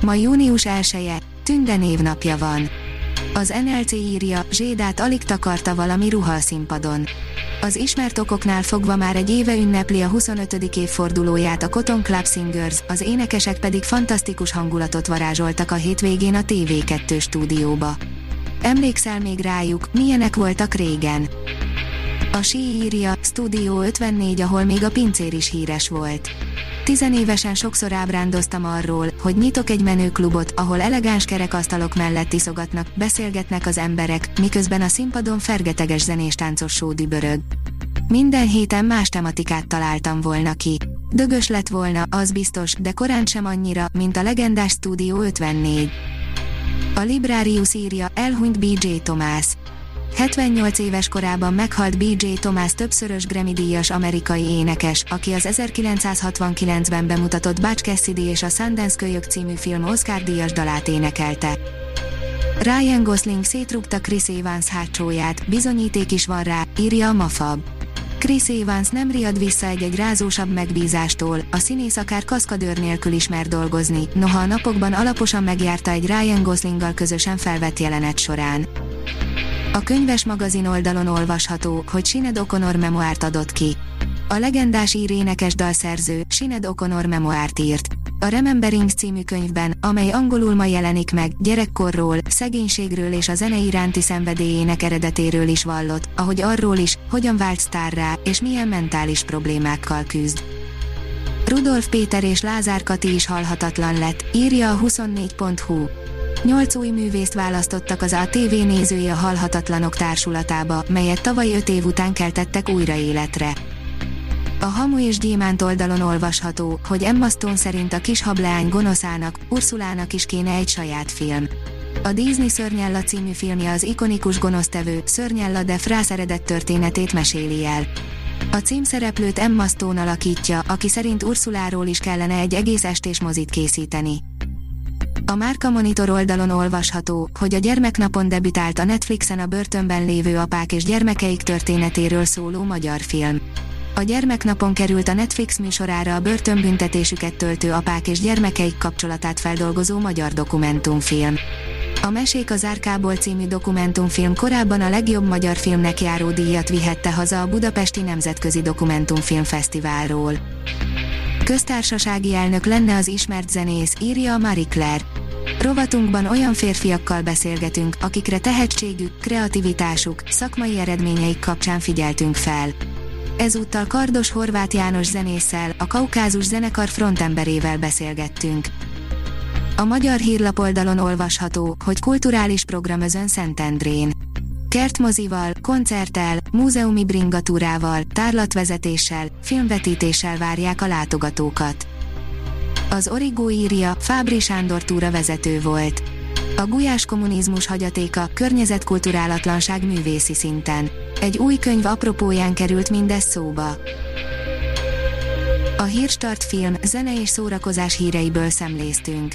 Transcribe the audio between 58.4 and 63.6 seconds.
a Sundance Kölyök című film Oscar-díjas dalát énekelte. Ryan Gosling